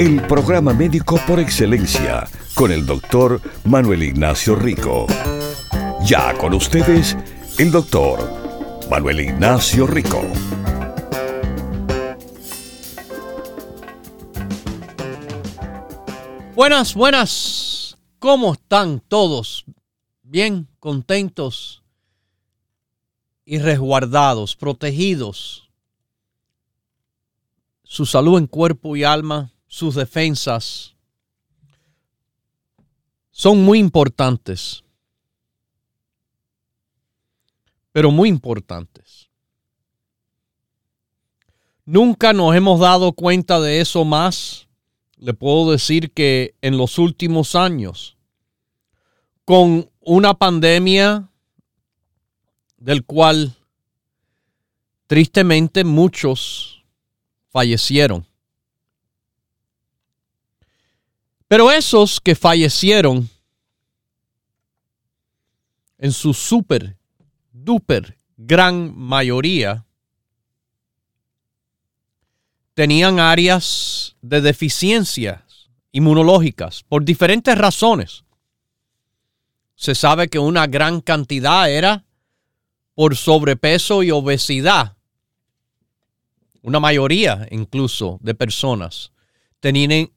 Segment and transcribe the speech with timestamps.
[0.00, 5.06] El programa médico por excelencia con el doctor Manuel Ignacio Rico.
[6.06, 7.14] Ya con ustedes,
[7.58, 8.18] el doctor
[8.88, 10.22] Manuel Ignacio Rico.
[16.54, 17.98] Buenas, buenas.
[18.18, 19.66] ¿Cómo están todos?
[20.22, 21.82] Bien, contentos
[23.44, 25.68] y resguardados, protegidos.
[27.84, 30.96] Su salud en cuerpo y alma, sus defensas
[33.30, 34.82] son muy importantes.
[37.92, 39.30] Pero muy importantes.
[41.84, 44.66] Nunca nos hemos dado cuenta de eso más.
[45.16, 48.16] Le puedo decir que en los últimos años,
[49.44, 51.30] con una pandemia
[52.76, 53.56] del cual
[55.06, 56.84] tristemente muchos
[57.50, 58.29] fallecieron.
[61.50, 63.28] Pero esos que fallecieron
[65.98, 66.96] en su super,
[67.50, 69.84] duper, gran mayoría,
[72.74, 78.22] tenían áreas de deficiencias inmunológicas por diferentes razones.
[79.74, 82.04] Se sabe que una gran cantidad era
[82.94, 84.96] por sobrepeso y obesidad.
[86.62, 89.10] Una mayoría incluso de personas
[89.58, 90.12] tenían,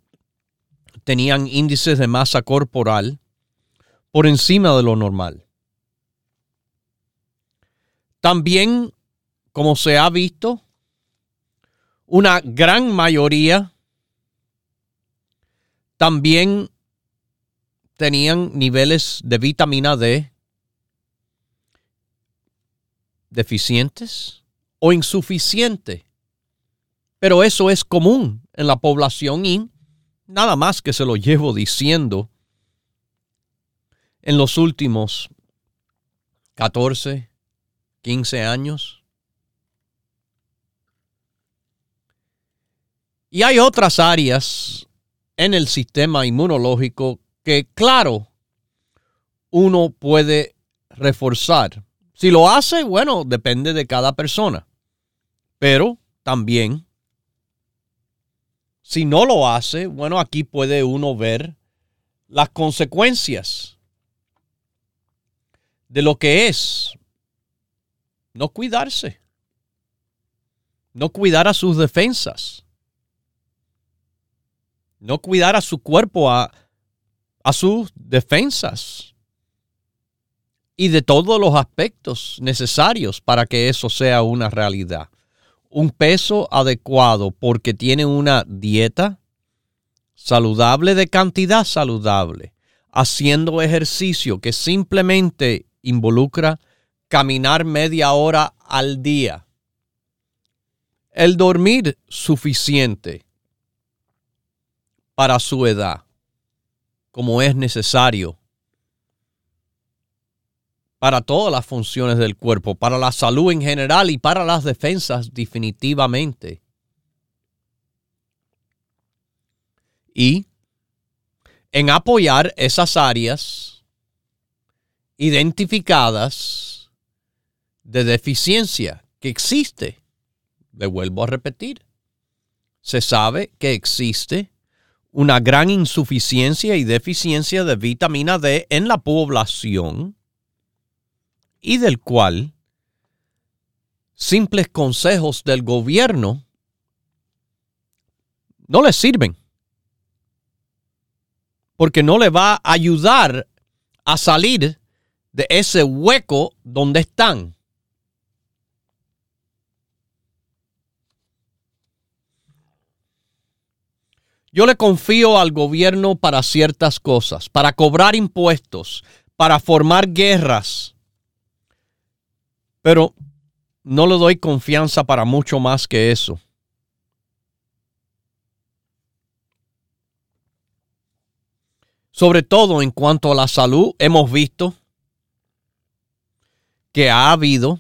[1.04, 3.20] tenían índices de masa corporal
[4.12, 5.46] por encima de lo normal.
[8.20, 8.94] También,
[9.52, 10.62] como se ha visto,
[12.06, 13.74] una gran mayoría
[15.98, 16.70] también
[17.98, 20.32] tenían niveles de vitamina D
[23.30, 24.44] deficientes
[24.80, 26.04] o insuficientes.
[27.20, 29.70] Pero eso es común en la población y
[30.26, 32.30] nada más que se lo llevo diciendo
[34.22, 35.30] en los últimos
[36.56, 37.30] 14,
[38.02, 39.04] 15 años.
[43.30, 44.88] Y hay otras áreas
[45.38, 48.28] en el sistema inmunológico que, claro,
[49.50, 50.56] uno puede
[50.90, 51.84] reforzar.
[52.14, 54.68] Si lo hace, bueno, depende de cada persona.
[55.58, 56.86] Pero también
[58.84, 61.56] si no lo hace, bueno, aquí puede uno ver
[62.28, 63.78] las consecuencias
[65.88, 66.94] de lo que es
[68.34, 69.22] no cuidarse,
[70.92, 72.66] no cuidar a sus defensas,
[75.00, 76.52] no cuidar a su cuerpo, a,
[77.54, 79.16] sus defensas
[80.76, 85.10] y de todos los aspectos necesarios para que eso sea una realidad
[85.74, 89.20] un peso adecuado porque tiene una dieta
[90.14, 92.54] saludable de cantidad saludable,
[92.92, 96.60] haciendo ejercicio que simplemente involucra
[97.08, 99.48] caminar media hora al día,
[101.12, 103.26] el dormir suficiente
[105.16, 106.04] para su edad,
[107.12, 108.38] como es necesario
[111.04, 115.34] para todas las funciones del cuerpo, para la salud en general y para las defensas
[115.34, 116.62] definitivamente.
[120.14, 120.46] Y
[121.74, 123.84] en apoyar esas áreas
[125.18, 126.90] identificadas
[127.84, 130.02] de deficiencia que existe.
[130.72, 131.86] Le vuelvo a repetir.
[132.80, 134.54] Se sabe que existe
[135.12, 140.16] una gran insuficiencia y deficiencia de vitamina D en la población
[141.64, 142.54] y del cual
[144.14, 146.46] simples consejos del gobierno
[148.68, 149.38] no les sirven.
[151.76, 153.48] Porque no le va a ayudar
[154.06, 154.80] a salir
[155.32, 157.56] de ese hueco donde están.
[164.52, 169.04] Yo le confío al gobierno para ciertas cosas, para cobrar impuestos,
[169.36, 170.93] para formar guerras,
[172.84, 173.16] pero
[173.82, 176.40] no le doy confianza para mucho más que eso.
[182.12, 184.76] Sobre todo en cuanto a la salud, hemos visto
[186.92, 187.80] que ha habido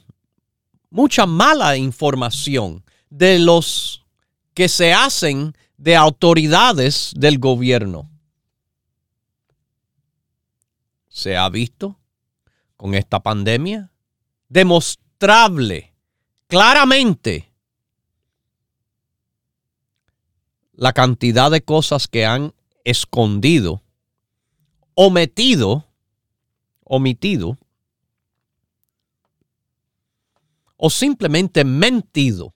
[0.89, 4.05] mucha mala información de los
[4.53, 8.09] que se hacen de autoridades del gobierno.
[11.09, 11.99] Se ha visto
[12.77, 13.92] con esta pandemia
[14.53, 15.95] demostrable
[16.47, 17.51] claramente
[20.73, 22.53] la cantidad de cosas que han
[22.83, 23.81] escondido,
[24.93, 25.87] omitido,
[26.83, 27.57] omitido
[30.77, 32.53] o simplemente mentido.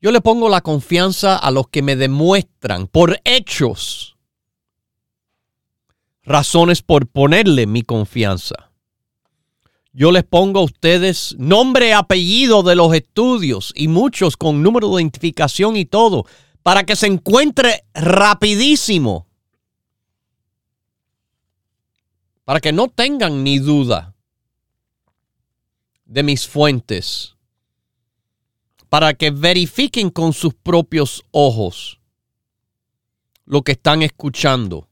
[0.00, 4.11] Yo le pongo la confianza a los que me demuestran por hechos
[6.24, 8.70] razones por ponerle mi confianza.
[9.92, 15.02] Yo les pongo a ustedes nombre, apellido de los estudios y muchos con número de
[15.02, 16.24] identificación y todo,
[16.62, 19.26] para que se encuentre rapidísimo
[22.44, 24.14] para que no tengan ni duda
[26.04, 27.36] de mis fuentes,
[28.88, 32.00] para que verifiquen con sus propios ojos
[33.44, 34.88] lo que están escuchando.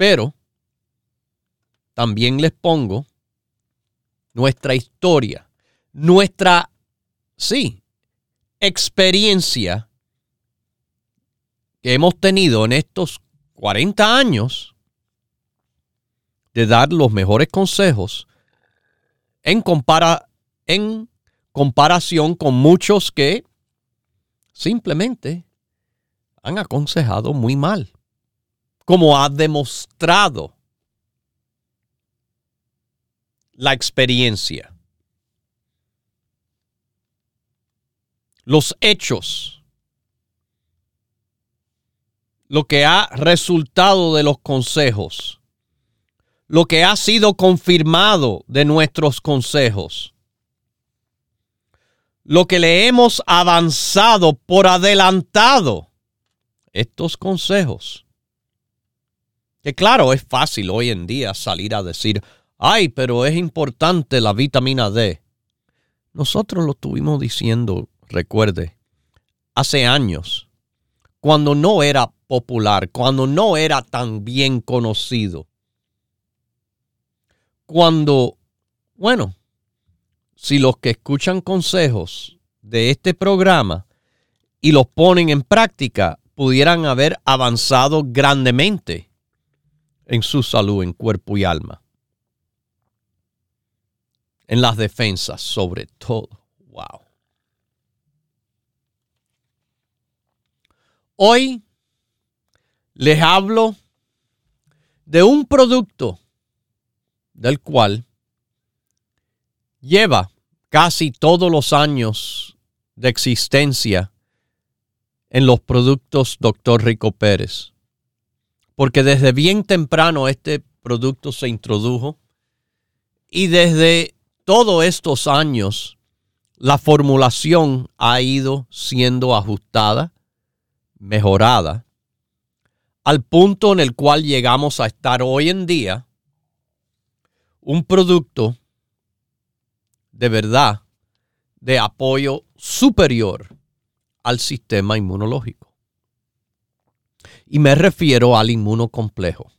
[0.00, 0.34] Pero
[1.92, 3.04] también les pongo
[4.32, 5.50] nuestra historia,
[5.92, 6.70] nuestra,
[7.36, 7.82] sí,
[8.60, 9.90] experiencia
[11.82, 13.20] que hemos tenido en estos
[13.52, 14.74] 40 años
[16.54, 18.26] de dar los mejores consejos
[19.42, 20.30] en, compara
[20.64, 21.10] en
[21.52, 23.44] comparación con muchos que
[24.54, 25.44] simplemente
[26.42, 27.92] han aconsejado muy mal,
[28.90, 30.52] como ha demostrado
[33.52, 34.74] la experiencia.
[38.42, 39.62] Los hechos,
[42.48, 45.40] lo que ha resultado de los consejos
[46.48, 50.14] lo que ha sido confirmado de nuestros consejos,
[52.24, 55.92] lo que le hemos avanzado por adelantado,
[56.72, 58.04] estos consejos.
[59.62, 62.22] Que claro, es fácil hoy en día salir a decir,
[62.58, 65.20] ay, pero es importante la vitamina D.
[66.12, 68.76] Nosotros lo estuvimos diciendo, recuerde,
[69.54, 70.48] hace años,
[71.20, 75.46] cuando no era popular, cuando no era tan bien conocido
[77.70, 78.36] cuando,
[78.96, 79.36] bueno,
[80.34, 83.86] si los que escuchan consejos de este programa
[84.60, 89.09] y los ponen en práctica, pudieran haber avanzado grandemente
[90.10, 91.80] en su salud, en cuerpo y alma.
[94.48, 96.28] En las defensas, sobre todo.
[96.66, 97.04] Wow.
[101.14, 101.62] Hoy
[102.94, 103.76] les hablo
[105.04, 106.18] de un producto
[107.32, 108.04] del cual
[109.80, 110.32] lleva
[110.70, 112.56] casi todos los años
[112.96, 114.10] de existencia
[115.28, 116.82] en los productos Dr.
[116.82, 117.72] Rico Pérez.
[118.80, 122.18] Porque desde bien temprano este producto se introdujo
[123.28, 124.14] y desde
[124.46, 125.98] todos estos años
[126.56, 130.14] la formulación ha ido siendo ajustada,
[130.98, 131.84] mejorada,
[133.04, 136.06] al punto en el cual llegamos a estar hoy en día
[137.60, 138.56] un producto
[140.10, 140.80] de verdad
[141.60, 143.46] de apoyo superior
[144.22, 145.69] al sistema inmunológico.
[147.52, 149.50] Y me refiero al inmunocomplejo.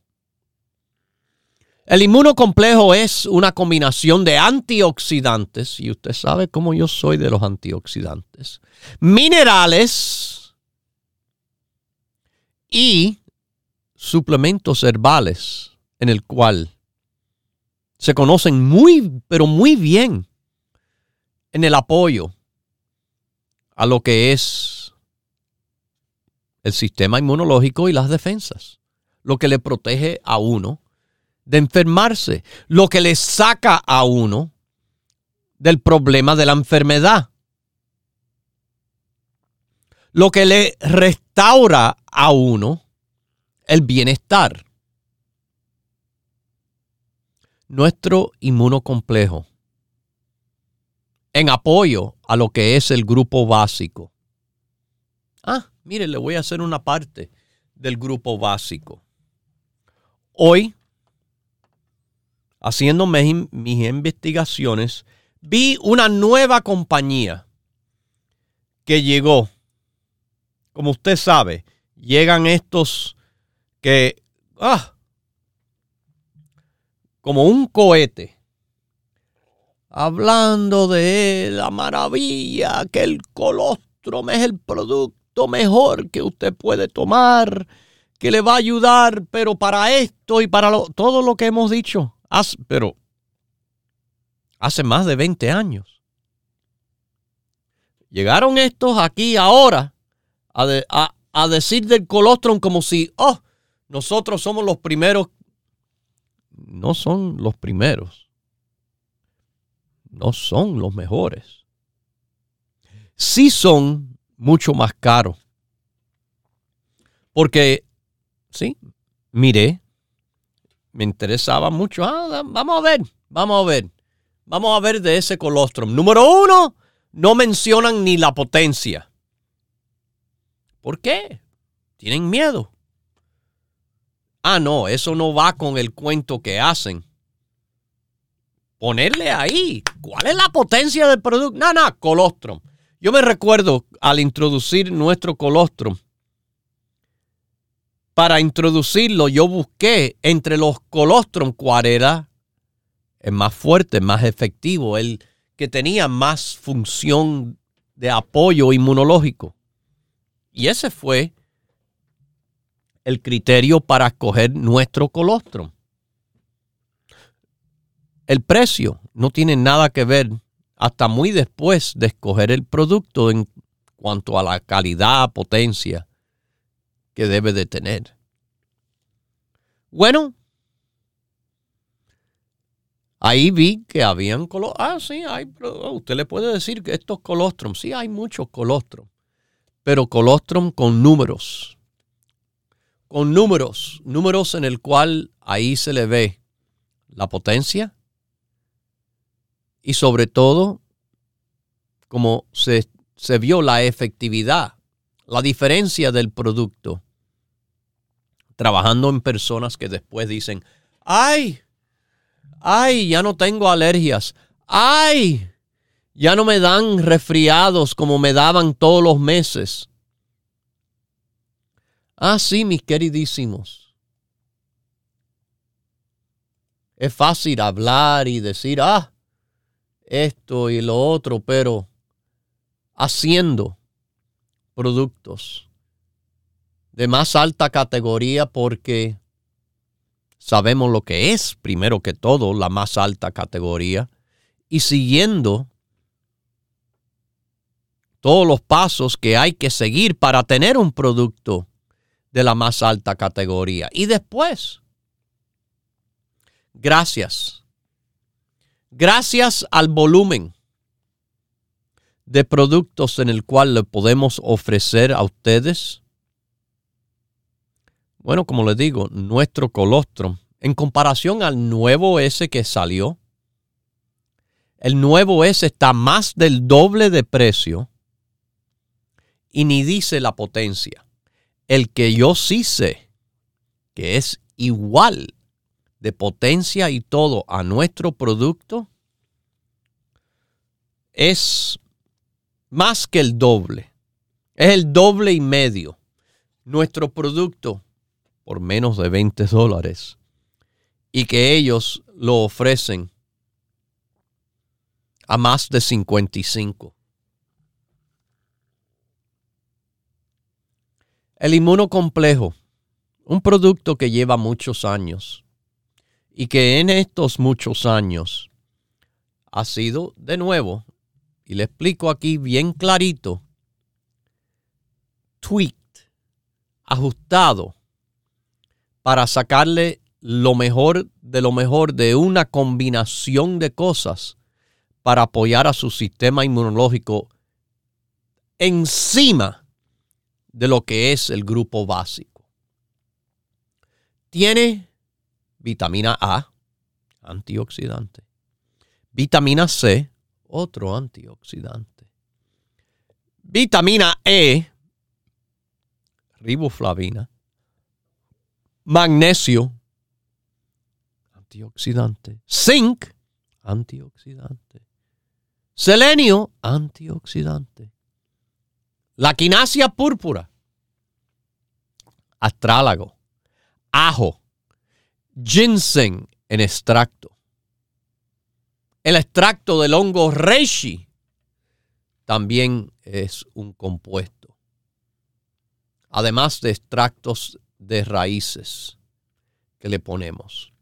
[1.84, 7.42] El inmunocomplejo es una combinación de antioxidantes, y usted sabe cómo yo soy de los
[7.42, 8.62] antioxidantes,
[8.98, 10.54] minerales
[12.70, 13.18] y
[13.94, 16.70] suplementos herbales en el cual
[17.98, 20.26] se conocen muy, pero muy bien
[21.52, 22.32] en el apoyo
[23.76, 24.81] a lo que es
[26.62, 28.80] el sistema inmunológico y las defensas,
[29.22, 30.80] lo que le protege a uno
[31.44, 34.52] de enfermarse, lo que le saca a uno
[35.58, 37.30] del problema de la enfermedad,
[40.12, 42.84] lo que le restaura a uno
[43.66, 44.64] el bienestar
[47.68, 49.46] nuestro inmunocomplejo
[51.32, 54.12] en apoyo a lo que es el grupo básico.
[55.42, 57.30] Ah, mire, le voy a hacer una parte
[57.74, 59.02] del grupo básico.
[60.32, 60.74] Hoy,
[62.60, 65.04] haciendo mis, investigaciones,
[65.40, 67.46] vi una nueva compañía
[68.84, 69.48] que llegó
[70.72, 71.64] como usted sabe,
[71.96, 73.16] llegan estos
[73.80, 74.22] que,
[74.58, 74.94] ah,
[77.20, 78.38] como un cohete,
[79.90, 87.66] hablando de la maravilla, que el colostrum es el producto mejor que usted puede tomar,
[88.18, 92.16] que le va a ayudar, pero para esto y para todo lo que hemos dicho,
[92.66, 92.96] pero
[94.58, 96.02] hace más de 20 años.
[98.10, 99.94] Llegaron estos aquí ahora
[100.54, 103.40] a, decir del colostrum como si, oh,
[103.88, 105.28] nosotros somos los primeros.
[106.50, 108.28] No son los primeros.
[110.10, 111.64] No son los mejores.
[113.16, 115.36] Sí son mucho más caros.
[117.32, 117.84] Porque,
[118.50, 118.76] sí,
[119.30, 119.80] miré,
[120.90, 122.02] me interesaba mucho.
[122.04, 123.90] Ah, vamos a ver, vamos a ver.
[124.44, 125.94] Vamos a ver de ese colostrum.
[125.94, 126.74] Número uno,
[127.12, 129.08] no mencionan ni la potencia.
[130.80, 131.40] ¿Por qué?
[131.96, 132.72] Tienen miedo.
[134.42, 137.06] Ah, no, eso no va con el cuento que hacen.
[138.78, 141.56] Ponerle ahí, ¿cuál es la potencia del producto?
[141.56, 142.58] No, no, colostrum.
[143.02, 145.96] Yo me recuerdo al introducir nuestro colostrum,
[148.14, 152.30] para introducirlo yo busqué entre los colostrum cuál era
[153.18, 155.18] el más fuerte, más efectivo, el
[155.56, 157.58] que tenía más función
[157.96, 159.56] de apoyo inmunológico.
[160.52, 161.32] Y ese fue
[163.02, 165.72] el criterio para escoger nuestro colostrum.
[168.28, 170.30] El precio no tiene nada que ver
[170.82, 173.48] hasta muy después de escoger el producto en
[173.94, 176.08] cuanto a la calidad, potencia
[177.14, 178.16] que debe de tener.
[179.92, 180.34] Bueno,
[183.24, 184.84] Ahí vi que habían colostrum.
[184.84, 185.46] Ah, sí, hay,
[185.92, 189.06] usted le puede decir que estos colostrum, sí, hay muchos colostrum,
[189.84, 191.78] pero colostrum con números.
[193.06, 196.40] Con números, números en el cual ahí se le ve
[197.10, 197.94] la potencia
[199.82, 200.80] y sobre todo
[202.08, 204.74] como se, se vio la efectividad,
[205.26, 207.02] la diferencia del producto.
[208.56, 210.64] Trabajando en personas que después dicen,
[211.04, 211.62] ay,
[212.64, 214.34] Ay, ya no tengo alergias.
[214.66, 215.50] Ay,
[216.14, 219.88] ya no me dan resfriados como me daban todos los meses.
[222.16, 223.94] Ah, sí, mis queridísimos.
[226.96, 229.11] Es fácil hablar y decir, ah,
[230.12, 231.88] esto y lo otro, pero
[232.94, 233.78] haciendo
[234.74, 235.70] productos
[236.92, 239.16] de más alta categoría porque
[240.38, 244.10] sabemos lo que es, primero que todo, la más alta categoría,
[244.68, 245.66] y siguiendo
[248.20, 251.66] todos los pasos que hay que seguir para tener un producto
[252.32, 253.88] de la más alta categoría.
[253.92, 254.82] Y después,
[256.74, 257.61] gracias,
[258.92, 260.54] gracias al volumen
[262.26, 266.02] de productos en el cual le podemos ofrecer a ustedes,
[268.18, 273.18] bueno, como les digo, nuestro colostrum, en comparación al nuevo S que salió,
[274.78, 277.88] el nuevo S está más del doble de precio
[279.50, 281.06] y ni dice la potencia.
[281.66, 283.08] El que yo sí sé
[283.94, 285.34] que es igual
[286.02, 288.88] de potencia y todo a nuestro producto
[291.12, 291.78] es
[292.70, 293.92] más que el doble.
[294.56, 296.00] Es el doble y medio.
[296.64, 297.84] Nuestro producto
[298.42, 300.18] por menos de 20 dólares
[301.12, 303.12] y que ellos lo ofrecen
[305.28, 306.96] a más de 55.
[311.36, 312.54] El inmunocomplejo,
[313.24, 315.41] un producto que lleva muchos años
[316.34, 318.50] y que en estos muchos años
[319.50, 320.84] ha sido de nuevo,
[321.44, 323.42] y le explico aquí bien clarito,
[325.40, 325.76] tweaked,
[326.84, 327.74] ajustado
[329.02, 334.38] para sacarle lo mejor de lo mejor de una combinación de cosas
[335.02, 337.28] para apoyar a su sistema inmunológico
[338.58, 339.66] encima
[340.52, 342.44] de lo que es el grupo básico.
[344.30, 344.91] Tiene
[345.62, 346.52] vitamina A,
[347.22, 348.24] antioxidante.
[349.10, 350.10] Vitamina C,
[350.48, 352.08] otro antioxidante.
[353.42, 354.66] Vitamina E,
[356.40, 357.28] riboflavina.
[358.84, 359.72] Magnesio,
[361.34, 363.14] antioxidante, zinc,
[363.62, 364.84] antioxidante,
[365.72, 367.92] selenio, antioxidante,
[369.14, 370.50] la quinasia púrpura,
[372.40, 373.16] astrálago,
[373.92, 374.41] ajo,
[375.34, 377.36] ginseng en extracto.
[379.02, 381.08] El extracto del hongo reishi
[382.24, 384.56] también es un compuesto.
[386.08, 388.98] Además de extractos de raíces
[389.78, 390.72] que le ponemos.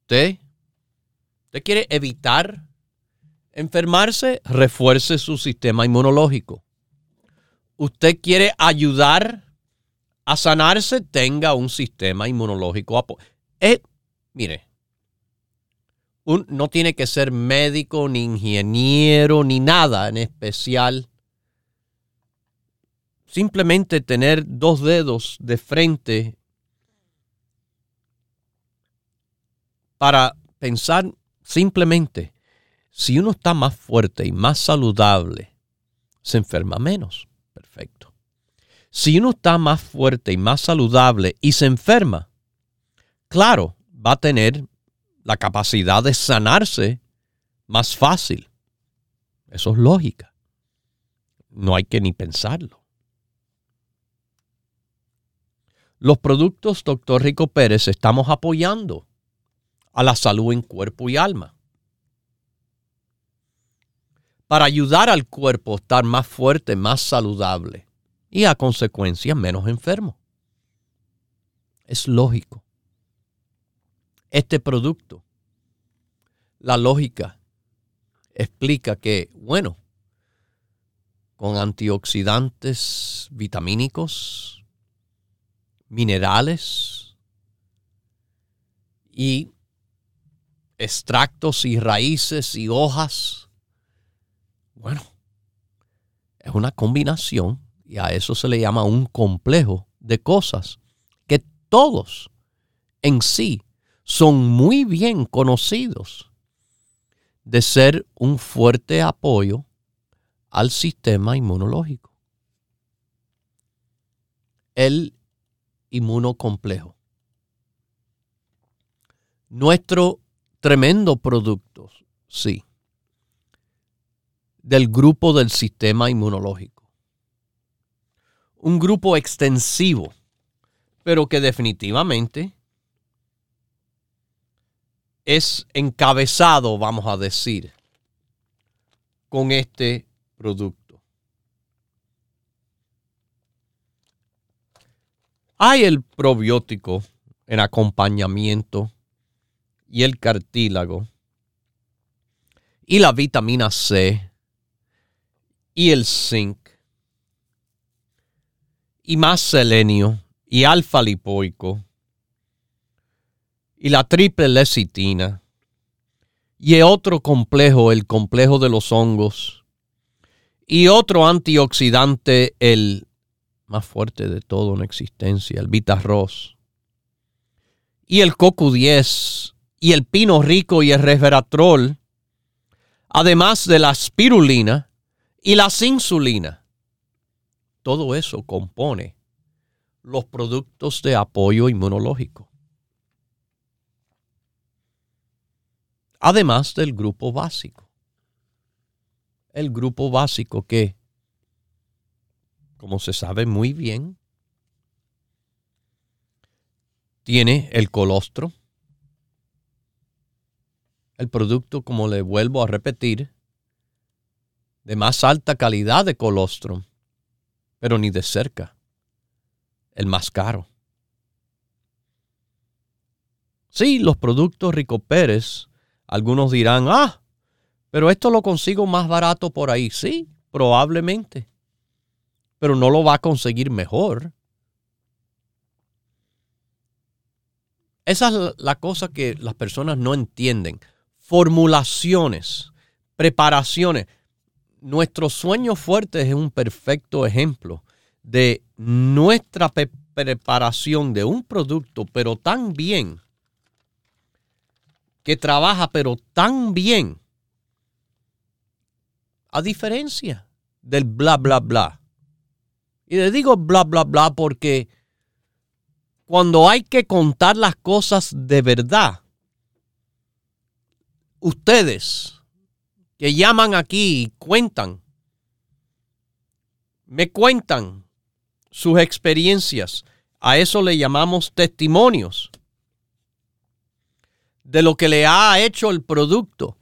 [0.00, 0.38] ¿Usted,
[1.44, 2.64] usted quiere evitar
[3.52, 4.40] enfermarse?
[4.44, 6.64] Refuerce su sistema inmunológico.
[7.76, 9.47] ¿Usted quiere ayudar
[10.28, 11.00] a sanarse?
[11.00, 13.06] Tenga un sistema inmunológico.
[13.60, 13.80] Eh,
[14.34, 14.68] mire,
[16.26, 21.08] no tiene que ser médico, ni ingeniero, ni nada en especial.
[23.24, 26.36] Simplemente tener dos dedos de frente
[29.96, 31.10] para pensar
[31.42, 32.34] simplemente,
[32.90, 35.54] si uno está más fuerte y más saludable,
[36.20, 37.28] se enferma menos.
[37.54, 38.07] Perfecto.
[38.90, 42.30] Si uno está más fuerte y más saludable y se enferma,
[43.28, 44.64] claro, va a tener
[45.24, 47.00] la capacidad de sanarse
[47.66, 48.48] más fácil.
[49.48, 50.34] Eso es lógica.
[51.50, 52.82] No hay que ni pensarlo.
[55.98, 57.22] Los productos Dr.
[57.22, 59.06] Rico Pérez estamos apoyando
[59.92, 61.54] a la salud en cuerpo y alma.
[64.46, 67.87] Para ayudar al cuerpo a estar más fuerte, más saludable
[68.30, 70.18] y a consecuencia menos enfermo.
[71.84, 72.64] Es lógico
[74.30, 75.24] este producto.
[76.58, 77.38] La lógica
[78.34, 79.78] explica que, bueno,
[81.36, 84.64] con antioxidantes vitamínicos,
[85.88, 87.16] minerales
[89.10, 89.50] y
[90.78, 93.48] extractos y raíces y hojas,
[94.74, 95.02] bueno,
[96.38, 100.78] es una combinación y a eso se le llama un complejo de cosas
[101.26, 102.30] que todos
[103.00, 103.62] en sí
[104.04, 106.30] son muy bien conocidos
[107.44, 109.64] de ser un fuerte apoyo
[110.50, 112.12] al sistema inmunológico.
[114.74, 115.14] El
[115.88, 116.94] inmunocomplejo.
[119.48, 120.20] Nuestro
[120.60, 121.90] tremendo producto,
[122.28, 122.62] sí,
[124.62, 126.77] del grupo del sistema inmunológico.
[128.58, 130.12] Un grupo extensivo,
[131.04, 132.52] pero que definitivamente
[135.24, 137.72] es encabezado, vamos a decir,
[139.28, 141.00] con este producto.
[145.58, 147.02] Hay el probiótico
[147.46, 148.92] en acompañamiento
[149.88, 151.08] y el cartílago
[152.86, 154.30] y la vitamina C
[155.74, 156.67] y el zinc
[159.08, 161.82] y más selenio y alfa lipoico
[163.78, 165.40] y la triple lecitina.
[166.58, 169.64] Y otro complejo, el complejo de los hongos.
[170.66, 173.06] Y otro antioxidante, el
[173.66, 176.58] más fuerte de todo en existencia, el Vitarros.
[178.06, 181.96] Y el CoQ10 y el pino rico y el resveratrol,
[183.08, 184.90] además de la spirulina
[185.40, 186.57] y la insulina.
[187.88, 189.16] Todo eso compone
[190.02, 192.48] los productos de apoyo inmunológico.
[196.20, 197.88] además del grupo básico.
[199.52, 200.96] El grupo básico que,
[202.76, 204.18] como se sabe muy bien,
[207.22, 208.52] tiene el colostro,
[211.16, 213.32] el producto, como le vuelvo a repetir,
[214.84, 216.84] de más alta calidad de colostro,
[217.78, 218.76] pero ni de cerca,
[219.94, 220.68] el más caro.
[223.68, 225.68] Sí, los productos Rico Pérez
[226.06, 227.20] algunos dirán, ah,
[227.90, 229.90] pero esto lo consigo más barato por ahí.
[229.90, 231.48] Sí, probablemente.
[232.58, 234.32] Pero no lo va a conseguir mejor.
[238.04, 240.80] Esa es la cosa que las personas no entienden.
[241.18, 242.72] Formulaciones,
[243.16, 244.06] preparaciones.
[244.80, 247.82] Nuestro sueño fuerte es un perfecto ejemplo
[248.22, 249.72] de nuestra
[250.14, 253.20] preparación de un producto, pero tan bien
[255.22, 257.20] que trabaja pero tan bien,
[259.50, 260.46] a diferencia
[260.80, 262.00] del bla, bla, bla.
[263.06, 264.88] Y le digo bla, bla, bla porque
[266.24, 269.20] cuando hay que contar las cosas de verdad,
[271.40, 272.37] ustedes
[273.18, 275.02] que llaman aquí y cuentan,
[277.04, 278.04] me cuentan
[278.70, 280.04] sus experiencias.
[280.40, 282.50] A eso le llamamos testimonios
[284.62, 286.76] de lo que le ha hecho el producto.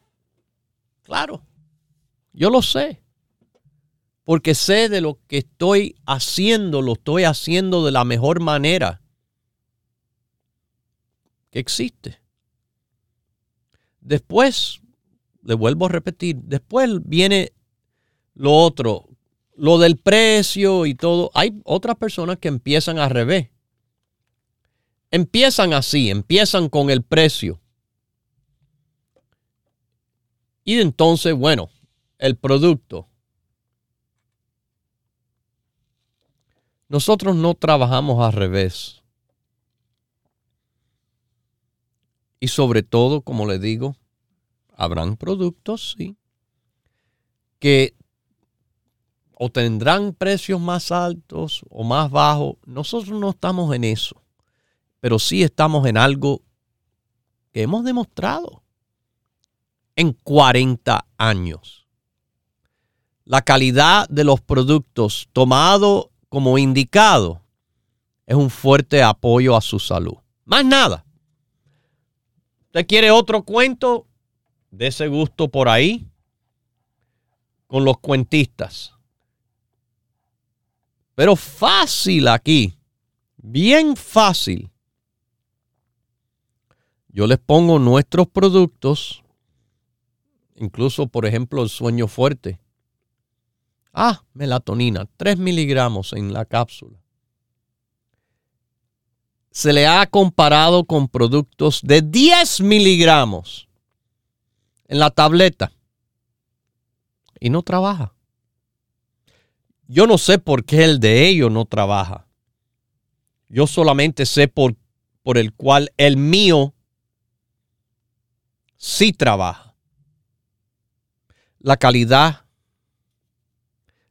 [1.03, 1.43] Claro,
[2.33, 3.03] yo lo sé.
[4.25, 9.01] Porque sé de lo que estoy haciendo, lo estoy haciendo de la mejor manera
[11.51, 12.21] que existe.
[14.01, 14.81] Después,
[15.47, 17.53] le vuelvo a repetir, después viene
[18.35, 19.09] lo otro,
[19.55, 21.31] lo del precio y todo.
[21.35, 23.49] Hay otras personas que empiezan al revés.
[25.13, 27.61] Empiezan así, empiezan con el precio.
[30.65, 31.71] Y entonces, bueno,
[32.19, 33.09] el producto.
[36.89, 39.03] Nosotros no trabajamos al revés.
[42.41, 43.97] Y sobre todo, como le digo,
[44.77, 46.17] habrán productos, sí,
[47.59, 47.97] que
[49.39, 52.57] o tendrán precios más altos o más bajos.
[52.65, 54.23] Nosotros no estamos en eso,
[55.01, 56.43] pero sí estamos en algo
[57.53, 58.63] que hemos demostrado
[59.95, 61.87] en 40 años.
[63.25, 67.43] La calidad de los productos tomado como indicado
[68.27, 70.17] es un fuerte apoyo a su salud.
[70.45, 71.05] Más nada.
[72.67, 74.07] ¿Usted quiere otro cuento?
[74.77, 76.07] De ese gusto por ahí
[77.67, 78.93] con los cuentistas.
[81.15, 82.77] Pero fácil aquí,
[83.39, 84.71] bien fácil.
[87.09, 89.25] Yo les pongo nuestros productos,
[90.57, 92.61] incluso por ejemplo el sueño fuerte.
[93.95, 96.99] Ah, melatonina, 3 miligramos en la cápsula.
[99.51, 103.66] Se le ha comparado con productos de 10 miligramos
[104.89, 105.73] en la tableta
[107.41, 108.15] y no trabaja.
[109.89, 112.27] Yo no sé por qué el de ellos no trabaja.
[113.49, 114.77] Yo solamente sé por,
[115.23, 116.75] por el cual el mío
[118.77, 119.77] sí trabaja.
[121.59, 122.47] La calidad,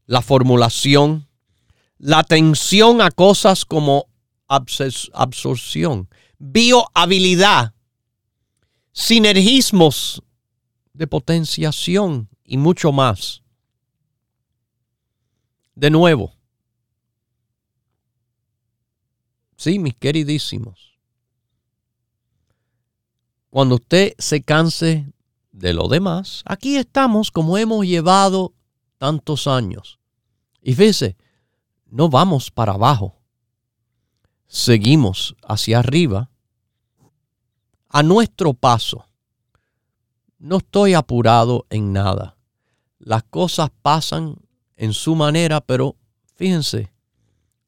[0.05, 1.27] la formulación,
[1.97, 4.07] la atención a cosas como
[4.47, 7.73] absorción, biohabilidad,
[8.91, 10.21] sinergismos
[10.95, 13.41] de potenciación y mucho más.
[15.75, 16.33] De nuevo,
[19.57, 20.97] sí, mis queridísimos,
[23.49, 25.11] cuando usted se canse
[25.51, 28.53] de lo demás, aquí estamos como hemos llevado
[28.97, 29.99] tantos años.
[30.61, 31.17] Y fíjese,
[31.85, 33.21] no vamos para abajo,
[34.47, 36.29] seguimos hacia arriba
[37.89, 39.05] a nuestro paso.
[40.45, 42.37] No estoy apurado en nada.
[42.99, 44.35] Las cosas pasan
[44.77, 45.95] en su manera, pero
[46.35, 46.93] fíjense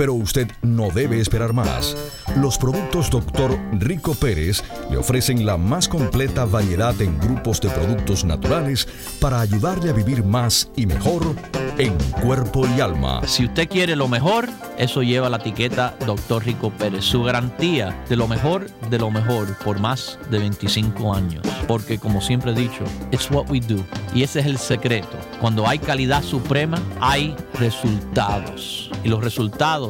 [0.00, 1.94] Pero usted no debe esperar más.
[2.34, 3.60] Los productos Dr.
[3.72, 8.88] Rico Pérez le ofrecen la más completa variedad en grupos de productos naturales
[9.20, 11.36] para ayudarle a vivir más y mejor
[11.76, 13.20] en cuerpo y alma.
[13.26, 16.46] Si usted quiere lo mejor, eso lleva la etiqueta Dr.
[16.46, 17.04] Rico Pérez.
[17.04, 21.46] Su garantía de lo mejor, de lo mejor, por más de 25 años.
[21.68, 23.84] Porque como siempre he dicho, it's what we do.
[24.14, 25.18] Y ese es el secreto.
[25.40, 28.90] Cuando hay calidad suprema, hay resultados.
[29.04, 29.89] Y los resultados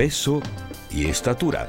[0.00, 0.40] peso
[0.90, 1.68] y estatura.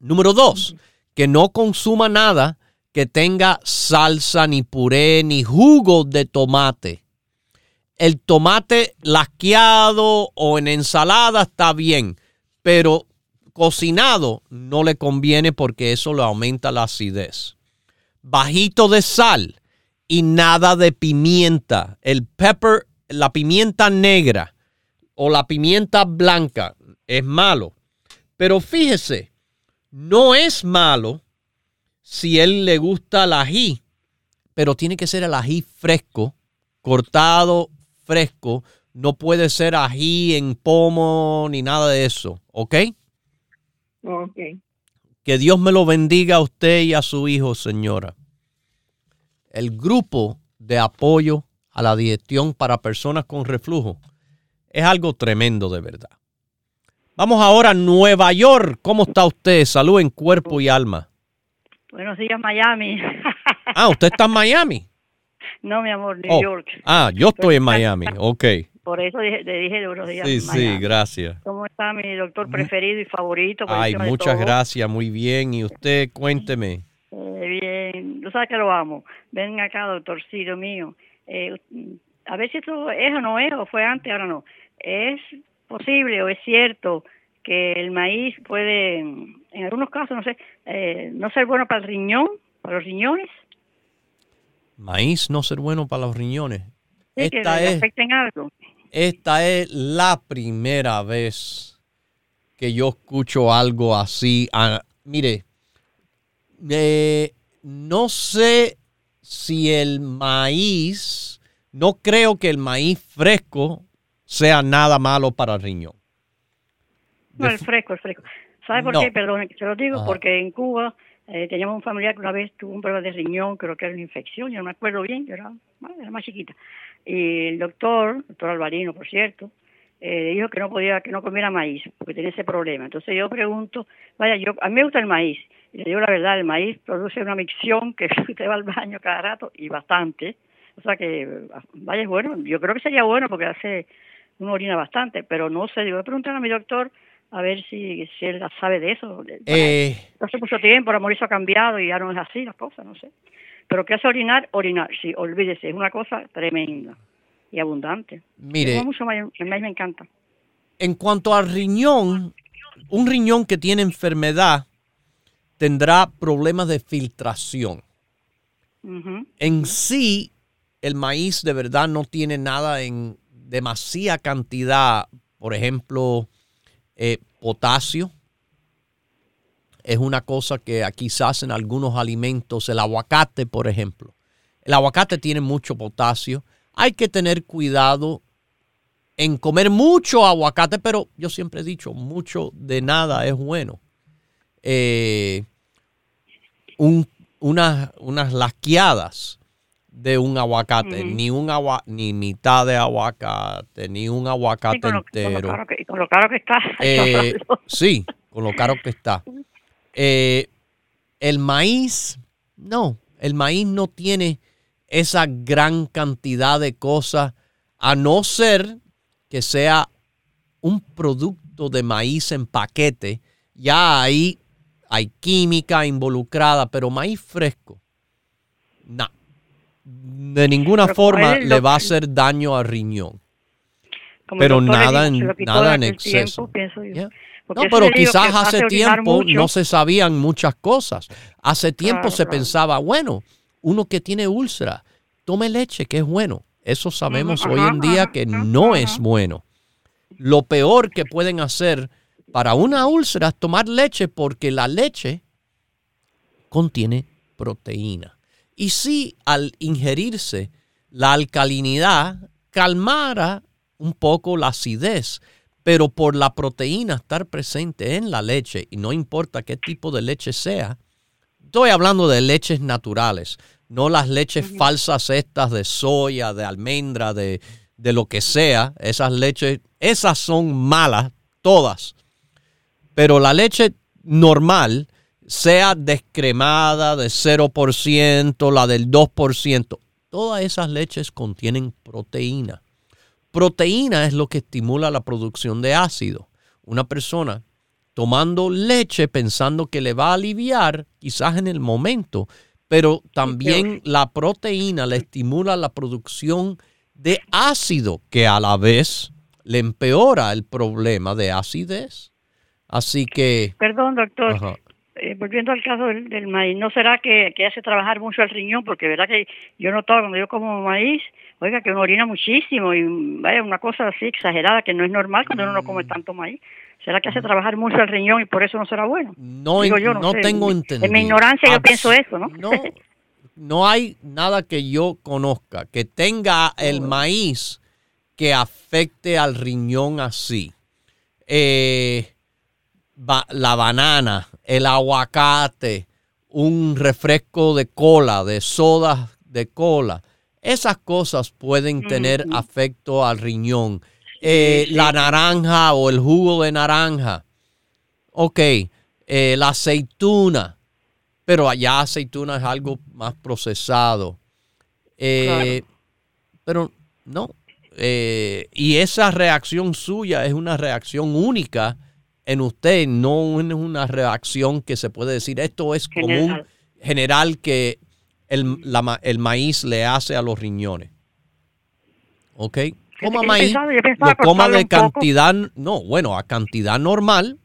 [0.00, 0.74] Número dos,
[1.14, 2.58] que no consuma nada
[2.90, 7.04] que tenga salsa, ni puré, ni jugo de tomate.
[7.94, 12.18] El tomate lasqueado o en ensalada está bien,
[12.62, 13.06] pero
[13.52, 17.56] cocinado no le conviene porque eso le aumenta la acidez.
[18.22, 19.60] Bajito de sal
[20.08, 21.98] y nada de pimienta.
[22.02, 24.54] El pepper, la pimienta negra
[25.14, 26.76] o la pimienta blanca
[27.06, 27.74] es malo.
[28.36, 29.32] Pero fíjese,
[29.90, 31.22] no es malo
[32.02, 33.82] si él le gusta el ají,
[34.54, 36.34] pero tiene que ser el ají fresco,
[36.82, 37.70] cortado
[38.04, 38.62] fresco.
[38.92, 42.74] No puede ser ají en pomo ni nada de eso, ¿ok?
[44.02, 44.38] Ok.
[45.22, 48.14] Que Dios me lo bendiga a usted y a su hijo, señora.
[49.50, 51.45] El grupo de apoyo
[51.76, 53.98] a la digestión para personas con reflujo
[54.70, 56.08] es algo tremendo de verdad.
[57.16, 58.78] Vamos ahora a Nueva York.
[58.80, 59.64] ¿Cómo está usted?
[59.66, 61.08] Salud en cuerpo y alma.
[61.92, 62.98] Buenos días, Miami.
[63.74, 64.86] Ah, ¿usted está en Miami?
[65.62, 66.66] no, mi amor, New Oh, York.
[66.84, 68.06] Ah, yo estoy en Miami.
[68.16, 68.44] Ok.
[68.82, 70.26] Por eso le dije buenos días.
[70.26, 70.78] Sí, sí, Miami.
[70.80, 71.42] gracias.
[71.42, 73.66] ¿Cómo está mi doctor preferido y favorito?
[73.66, 75.52] por Ay, muchas gracias, muy bien.
[75.52, 76.84] Y usted, cuénteme.
[77.10, 79.04] Eh, bien, tú sabes que lo amo.
[79.32, 80.94] Ven acá, doctorcito mío.
[81.26, 81.54] Eh,
[82.26, 84.44] a ver si esto es o no es, o fue antes, ahora no.
[84.78, 85.20] ¿Es
[85.68, 87.04] posible o es cierto
[87.42, 91.86] que el maíz puede, en algunos casos, no sé, eh, no ser bueno para el
[91.86, 92.28] riñón,
[92.62, 93.28] para los riñones?
[94.76, 96.62] Maíz no ser bueno para los riñones.
[97.16, 98.50] Sí, Esta es, afecten algo.
[98.90, 101.80] esta es la primera vez
[102.56, 104.48] que yo escucho algo así.
[104.52, 105.44] Ah, mire,
[106.68, 108.76] eh, no sé
[109.28, 111.40] si el maíz,
[111.72, 113.82] no creo que el maíz fresco
[114.24, 115.94] sea nada malo para el riñón.
[117.36, 118.22] No, el fresco, el fresco.
[118.66, 119.00] ¿Sabe por No.
[119.00, 119.10] qué?
[119.10, 120.06] Perdón, se lo digo, Ajá.
[120.06, 120.94] porque en Cuba
[121.26, 123.94] eh, teníamos un familiar que una vez tuvo un problema de riñón, creo que era
[123.94, 125.52] una infección, yo no me acuerdo bien, yo era,
[126.00, 126.54] era más chiquita.
[127.04, 129.50] Y el doctor, doctor Alvarino, por cierto,
[130.00, 132.84] eh, dijo que no podía, que no comiera maíz, porque tenía ese problema.
[132.84, 135.38] Entonces yo pregunto, vaya, yo a mí me gusta el maíz,
[135.76, 138.98] y le digo la verdad, el maíz produce una micción que usted va al baño
[138.98, 140.36] cada rato, y bastante.
[140.78, 143.86] O sea que, vaya, es bueno, yo creo que sería bueno porque hace
[144.38, 146.90] una orina bastante, pero no sé, digo, voy a preguntar a mi doctor
[147.30, 149.22] a ver si, si él sabe de eso.
[149.44, 152.56] Eh, Hace mucho tiempo, el amor eso ha cambiado y ya no es así las
[152.56, 153.10] cosas, no sé.
[153.68, 156.96] Pero que hace orinar, orinar, sí, olvídese, es una cosa tremenda
[157.52, 158.22] y abundante.
[158.38, 160.06] mire, mucho maíz, el maíz me encanta.
[160.78, 162.32] en cuanto al riñón,
[162.88, 164.66] un riñón que tiene enfermedad
[165.56, 167.82] tendrá problemas de filtración.
[169.38, 170.32] En sí,
[170.80, 175.08] el maíz de verdad no tiene nada en demasiada cantidad.
[175.38, 176.28] Por ejemplo,
[176.94, 178.12] eh, potasio.
[179.82, 184.14] Es una cosa que quizás en algunos alimentos, el aguacate, por ejemplo.
[184.62, 186.44] El aguacate tiene mucho potasio.
[186.72, 188.22] Hay que tener cuidado
[189.16, 193.80] en comer mucho aguacate, pero yo siempre he dicho, mucho de nada es bueno.
[194.62, 195.44] Eh,
[196.78, 197.06] un-
[197.38, 199.38] unas, unas lasqueadas
[199.88, 204.92] de un aguacate, ni un agua, ni mitad de aguacate, ni un aguacate Sí, con,
[204.94, 205.66] lo, con lo entero.
[205.66, 206.54] que, con lo caro que está.
[206.80, 207.34] Eh,
[207.66, 209.24] sí, con lo caro que está.
[209.94, 210.48] Eh,
[211.20, 212.18] el maíz,
[212.56, 214.38] no, el maíz no tiene
[214.88, 217.32] esa gran cantidad de cosas,
[217.78, 218.76] a no ser
[219.30, 219.88] que sea
[220.60, 223.20] un producto de maíz en paquete.
[223.54, 224.38] Ya ahí
[224.96, 227.80] hay química involucrada, pero maíz fresco,
[228.84, 229.06] no.
[229.84, 233.20] De ninguna Pero forma le va a hacer daño al riñón.
[234.28, 236.50] Como pero nada en- nada en exceso.
[236.52, 236.82] tiempo.
[236.82, 237.08] Yeah.
[237.54, 239.34] No, pero quizás hace tiempo mucho.
[239.34, 241.06] no se sabían muchas cosas.
[241.42, 242.30] Hace tiempo Claro, se claro.
[242.30, 243.22] pensaba, bueno,
[243.60, 244.84] uno que tiene úlcera,
[245.24, 246.42] tome leche, que es bueno.
[246.62, 249.44] Eso sabemos hoy no día ajá, que ajá, no es bueno.
[250.16, 251.88] Lo peor que pueden hacer
[252.32, 255.22] para una úlcera tomar leche porque la leche
[256.48, 257.06] contiene
[257.36, 258.18] proteína.
[258.54, 260.50] Y si al ingerirse
[260.90, 263.42] la alcalinidad calmara
[263.78, 265.20] un poco la acidez,
[265.62, 270.00] pero por la proteína estar presente en la leche, y no importa qué tipo de
[270.00, 270.78] leche sea,
[271.44, 273.36] estoy hablando de leches naturales,
[273.68, 277.40] no las leches falsas estas de soya, de almendra, de,
[277.76, 281.10] de lo que sea, esas leches, esas son malas
[281.42, 281.95] todas.
[282.96, 283.74] Pero la leche
[284.04, 284.88] normal,
[285.26, 289.78] sea descremada de 0%, la del 2%,
[290.08, 292.62] todas esas leches contienen proteína.
[293.32, 296.30] Proteína es lo que estimula la producción de ácido.
[296.62, 297.44] Una persona
[297.92, 302.28] tomando leche pensando que le va a aliviar, quizás en el momento,
[302.66, 306.56] pero también la proteína le estimula la producción
[306.94, 309.12] de ácido, que a la vez
[309.44, 312.15] le empeora el problema de acidez.
[312.68, 313.54] Así que...
[313.58, 314.58] Perdón, doctor.
[314.98, 318.64] Eh, volviendo al caso del, maíz, ¿no será que, hace trabajar mucho el riñón?
[318.64, 321.02] Porque verdad que yo noto cuando yo como maíz,
[321.38, 322.82] oiga, que uno orina muchísimo y
[323.20, 326.40] vaya, una cosa así exagerada que no es normal cuando uno no come tanto maíz.
[326.82, 329.12] ¿Será que hace trabajar mucho el riñón y por eso no será bueno?
[329.18, 330.86] No, yo, no, tengo entendido.
[330.86, 332.28] En mi ignorancia yo pienso eso, ¿no?
[332.28, 332.50] No,
[333.34, 337.60] no hay nada que yo conozca que tenga el maíz
[338.16, 340.52] que afecte al riñón así.
[341.26, 342.15] Eh,
[342.96, 345.86] la banana, el aguacate,
[346.28, 350.02] un refresco de cola, de soda de cola.
[350.40, 353.82] Esas cosas pueden tener afecto al riñón.
[354.20, 357.24] Eh, la naranja o el jugo de naranja.
[358.12, 360.58] Ok, eh, la aceituna.
[361.24, 364.18] Pero allá aceituna es algo más procesado.
[364.96, 365.62] Eh,
[366.44, 366.70] pero
[367.04, 367.34] no.
[367.76, 371.76] y esa reacción suya es una reacción única
[372.26, 376.42] en usted, no es una reacción que se puede decir, esto es común,
[376.80, 377.78] general, que
[378.28, 378.58] el,
[379.02, 380.90] el maíz le hace a los riñones.
[382.34, 382.58] ¿Ok?
[383.00, 387.38] Coma maíz, lo coma de cantidad, no, bueno, a cantidad normal,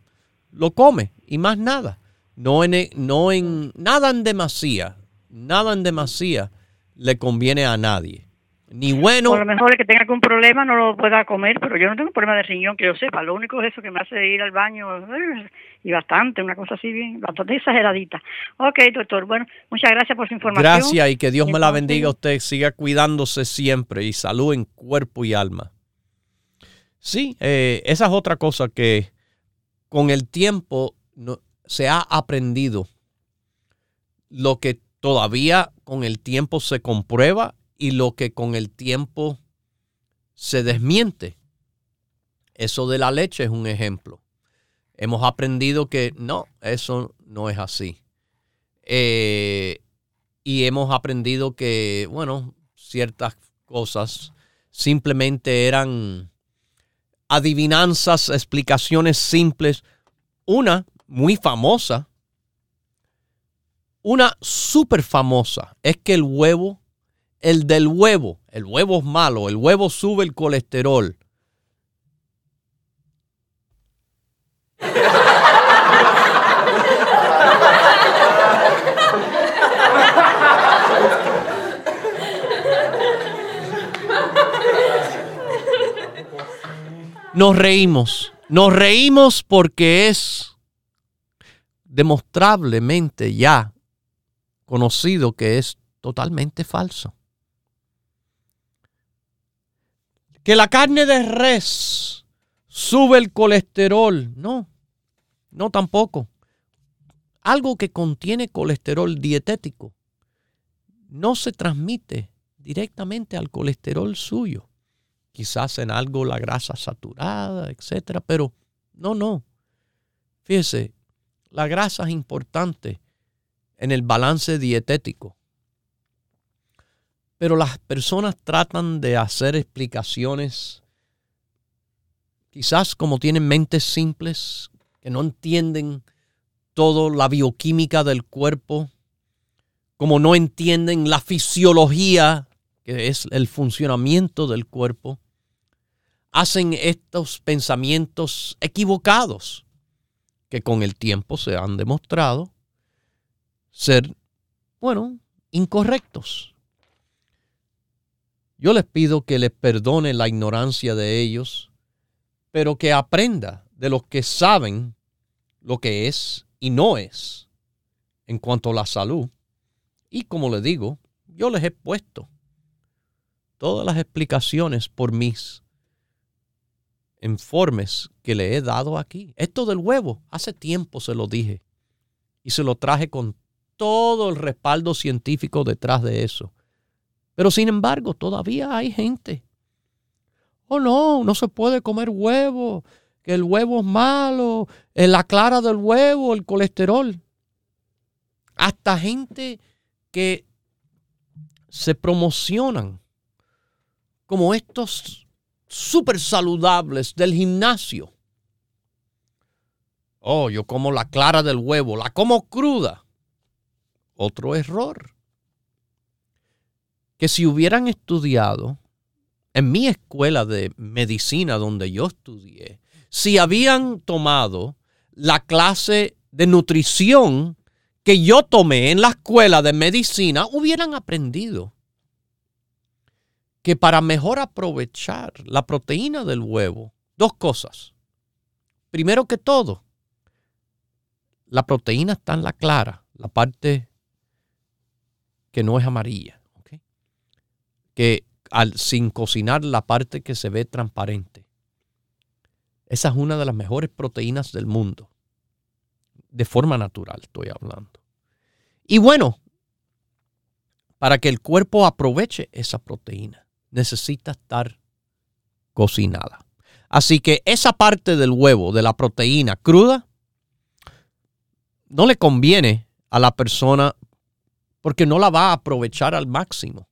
[0.52, 2.00] lo come y más nada.
[2.36, 4.98] No en, no en nada en demasía,
[5.30, 6.52] nada en demasía
[6.96, 8.31] le conviene a nadie
[8.72, 9.34] ni bueno.
[9.34, 11.96] a lo mejor el que tenga algún problema no lo pueda comer, pero yo no
[11.96, 13.22] tengo problema de riñón que yo sepa.
[13.22, 15.50] Lo único es eso que me hace ir al baño eh,
[15.84, 18.22] y bastante, una cosa así bien, bastante exageradita.
[18.58, 19.26] Ok, doctor.
[19.26, 20.64] Bueno, muchas gracias por su información.
[20.64, 22.40] Gracias y que Dios me la bendiga a usted.
[22.40, 25.72] Siga cuidándose siempre y salud en cuerpo y alma.
[27.00, 29.12] Sí, eh, esa es otra cosa que
[29.90, 32.88] con el tiempo no, se ha aprendido.
[34.30, 39.40] Lo que todavía con el tiempo se comprueba y lo que con el tiempo
[40.36, 41.36] se desmiente.
[42.54, 44.22] Eso de la leche es un ejemplo.
[44.98, 47.98] Hemos aprendido que no, eso no es así.
[48.84, 49.80] Eh,
[50.44, 54.32] y hemos aprendido que, bueno, ciertas cosas
[54.70, 56.30] simplemente eran
[57.30, 59.84] adivinanzas, explicaciones simples.
[60.46, 62.10] Una muy famosa,
[64.04, 66.81] una súper famosa, es que el huevo
[67.42, 68.40] el del huevo.
[68.50, 71.18] El huevo es malo, el huevo sube el colesterol.
[87.34, 90.58] Nos reímos, nos reímos porque es
[91.86, 93.74] demostrablemente ya
[94.66, 97.16] conocido que es totalmente falso.
[100.44, 102.26] Que la carne de res
[102.68, 104.34] sube el colesterol.
[104.36, 104.70] No,
[105.52, 106.28] no tampoco.
[107.42, 109.94] Algo que contiene colesterol dietético
[111.10, 114.70] no se transmite directamente al colesterol suyo.
[115.32, 118.54] Quizás en algo la grasa saturada, etcétera, pero
[118.94, 119.44] no, no.
[120.44, 120.94] Fíjese,
[121.50, 123.02] la grasa es importante
[123.78, 125.38] en el balance dietético.
[127.42, 130.84] Pero las personas tratan de hacer explicaciones,
[132.52, 134.70] quizás como tienen mentes simples,
[135.00, 136.04] que no entienden
[136.76, 138.92] toda la bioquímica del cuerpo,
[139.98, 142.48] como no entienden la fisiología,
[142.84, 145.18] que es el funcionamiento del cuerpo,
[146.32, 149.66] hacen estos pensamientos equivocados
[150.48, 152.54] que con el tiempo se han demostrado
[153.72, 154.16] ser,
[154.80, 155.18] bueno,
[155.50, 156.52] incorrectos.
[158.62, 161.72] Yo les pido que les perdone la ignorancia de ellos,
[162.52, 164.94] pero que aprenda de los que saben
[165.62, 167.50] lo que es y no es
[168.28, 169.30] en cuanto a la salud.
[170.12, 172.30] Y como le digo, yo les he puesto
[173.58, 175.64] todas las explicaciones por mis
[177.20, 179.34] informes que le he dado aquí.
[179.38, 181.64] Esto del huevo, hace tiempo se lo dije
[182.44, 183.36] y se lo traje con
[183.76, 186.54] todo el respaldo científico detrás de eso.
[187.36, 189.44] Pero sin embargo, todavía hay gente.
[190.68, 192.84] Oh, no, no se puede comer huevo,
[193.24, 197.22] que el huevo es malo, en la clara del huevo, el colesterol.
[198.56, 199.60] Hasta gente
[200.12, 200.46] que
[201.70, 203.00] se promocionan
[204.26, 205.28] como estos
[205.68, 208.14] súper saludables del gimnasio.
[210.20, 213.06] Oh, yo como la clara del huevo, la como cruda.
[214.16, 215.16] Otro error.
[217.22, 218.80] Que si hubieran estudiado
[219.54, 224.76] en mi escuela de medicina donde yo estudié, si habían tomado
[225.12, 227.58] la clase de nutrición
[228.02, 231.76] que yo tomé en la escuela de medicina, hubieran aprendido
[233.62, 237.94] que para mejor aprovechar la proteína del huevo, dos cosas.
[238.90, 239.84] Primero que todo,
[241.46, 243.90] la proteína está en la clara, la parte
[245.52, 246.41] que no es amarilla,
[247.94, 251.46] que al, sin cocinar la parte que se ve transparente.
[252.86, 255.10] Esa es una de las mejores proteínas del mundo.
[256.30, 257.92] De forma natural estoy hablando.
[258.86, 259.40] Y bueno,
[260.98, 264.80] para que el cuerpo aproveche esa proteína, necesita estar
[265.74, 266.46] cocinada.
[266.90, 270.08] Así que esa parte del huevo, de la proteína cruda,
[271.88, 273.96] no le conviene a la persona
[274.82, 276.91] porque no la va a aprovechar al máximo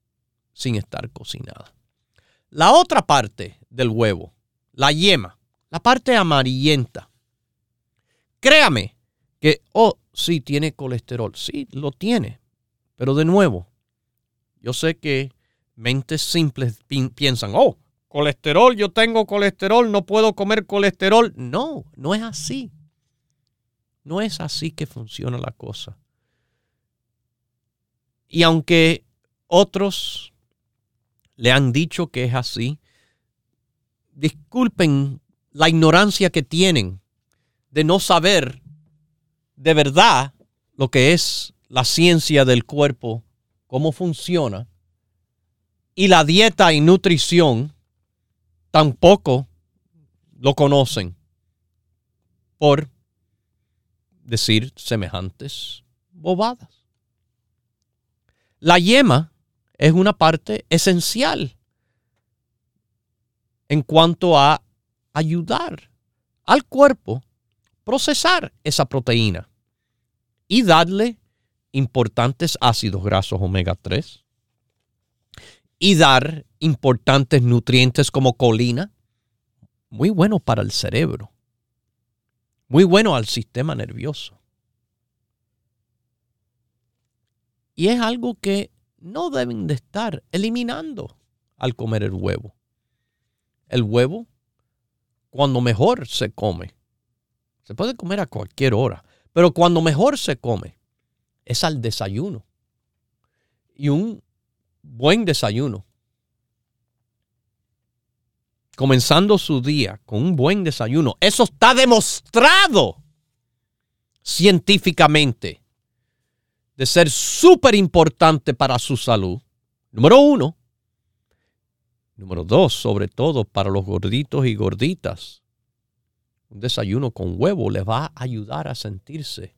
[0.59, 1.73] sin estar cocinada.
[2.49, 4.33] La otra parte del huevo,
[4.73, 5.39] la yema,
[5.69, 7.09] la parte amarillenta.
[8.41, 8.97] Créame
[9.39, 12.41] que, oh, sí tiene colesterol, sí lo tiene,
[12.95, 13.67] pero de nuevo,
[14.59, 15.31] yo sé que
[15.75, 16.79] mentes simples
[17.15, 17.77] piensan, oh,
[18.09, 21.31] colesterol, yo tengo colesterol, no puedo comer colesterol.
[21.37, 22.71] No, no es así.
[24.03, 25.97] No es así que funciona la cosa.
[28.27, 29.05] Y aunque
[29.47, 30.28] otros
[31.39, 32.79] le han dicho que es así,
[34.11, 35.21] disculpen
[35.51, 36.99] la ignorancia que tienen
[37.71, 38.61] de no saber
[39.55, 40.33] de verdad
[40.75, 43.23] lo que es la ciencia del cuerpo,
[43.67, 44.67] cómo funciona,
[45.95, 47.73] y la dieta y nutrición
[48.69, 49.47] tampoco
[50.37, 51.15] lo conocen
[52.57, 52.89] por
[54.25, 56.85] decir semejantes bobadas.
[58.59, 59.31] La yema
[59.79, 61.57] es una parte esencial
[63.67, 64.61] en cuanto a
[65.13, 65.89] ayudar
[66.45, 67.23] al cuerpo
[67.83, 69.49] procesar esa proteína
[70.47, 71.17] y darle
[71.71, 74.23] importantes ácidos grasos omega 3
[75.79, 78.91] y dar importantes nutrientes como colina,
[79.89, 81.31] muy bueno para el cerebro
[82.69, 84.39] muy bueno al sistema nervioso.
[87.75, 88.71] Y es algo que
[89.01, 91.17] no deben de estar eliminando
[91.57, 92.55] al comer el huevo.
[93.67, 94.27] El huevo,
[95.29, 96.73] cuando mejor se come,
[97.63, 100.77] se puede comer a cualquier hora, pero cuando mejor se come
[101.45, 102.45] es al desayuno.
[103.75, 104.21] Y un
[104.81, 105.85] buen desayuno
[108.79, 111.17] comenzando su día con un buen desayuno.
[111.19, 113.03] Eso está demostrado
[114.23, 115.61] científicamente
[116.79, 119.41] de ser súper importante para su salud.
[119.91, 120.55] Número uno.
[122.15, 125.43] Número dos, sobre todo para los gorditos y gorditas.
[126.47, 129.57] Un desayuno con huevo les va a ayudar a sentirse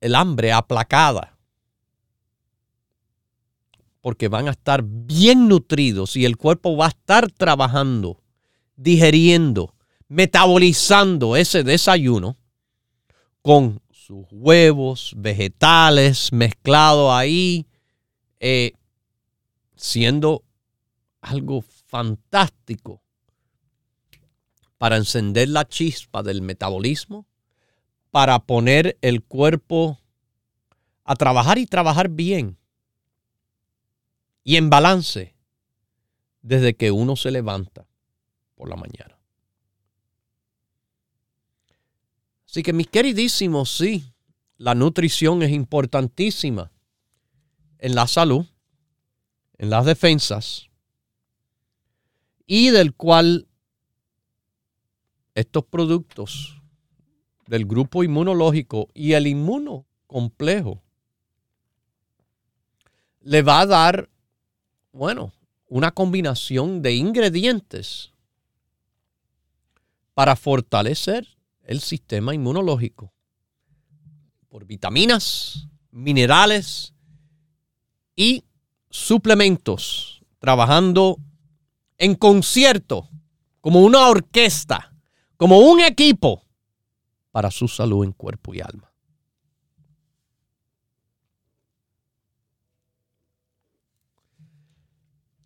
[0.00, 1.36] el hambre aplacada
[4.00, 8.22] porque van a estar bien nutridos y el cuerpo va a estar trabajando,
[8.74, 9.74] digeriendo,
[10.08, 12.38] metabolizando ese desayuno
[13.42, 17.66] con sus huevos, vegetales mezclados ahí,
[18.40, 18.72] eh,
[19.76, 20.44] siendo
[21.20, 23.02] algo fantástico
[24.78, 27.26] para encender la chispa del metabolismo,
[28.10, 29.98] para poner el cuerpo
[31.04, 32.56] a trabajar y trabajar bien
[34.42, 35.34] y en balance
[36.40, 37.86] desde que uno se levanta
[38.54, 39.17] por la mañana.
[42.48, 44.14] Así que mis queridísimos, sí,
[44.56, 46.72] la nutrición es importantísima
[47.78, 48.46] en la salud,
[49.58, 50.70] en las defensas,
[52.46, 53.48] y del cual
[55.34, 56.62] estos productos
[57.46, 60.82] del grupo inmunológico y el inmunocomplejo
[63.20, 64.08] le va a dar,
[64.92, 65.34] bueno,
[65.66, 68.10] una combinación de ingredientes
[70.14, 71.37] para fortalecer
[71.68, 73.12] el sistema inmunológico
[74.48, 76.94] por vitaminas, minerales
[78.16, 78.42] y
[78.88, 81.18] suplementos, trabajando
[81.98, 83.10] en concierto,
[83.60, 84.94] como una orquesta,
[85.36, 86.42] como un equipo
[87.32, 88.90] para su salud en cuerpo y alma.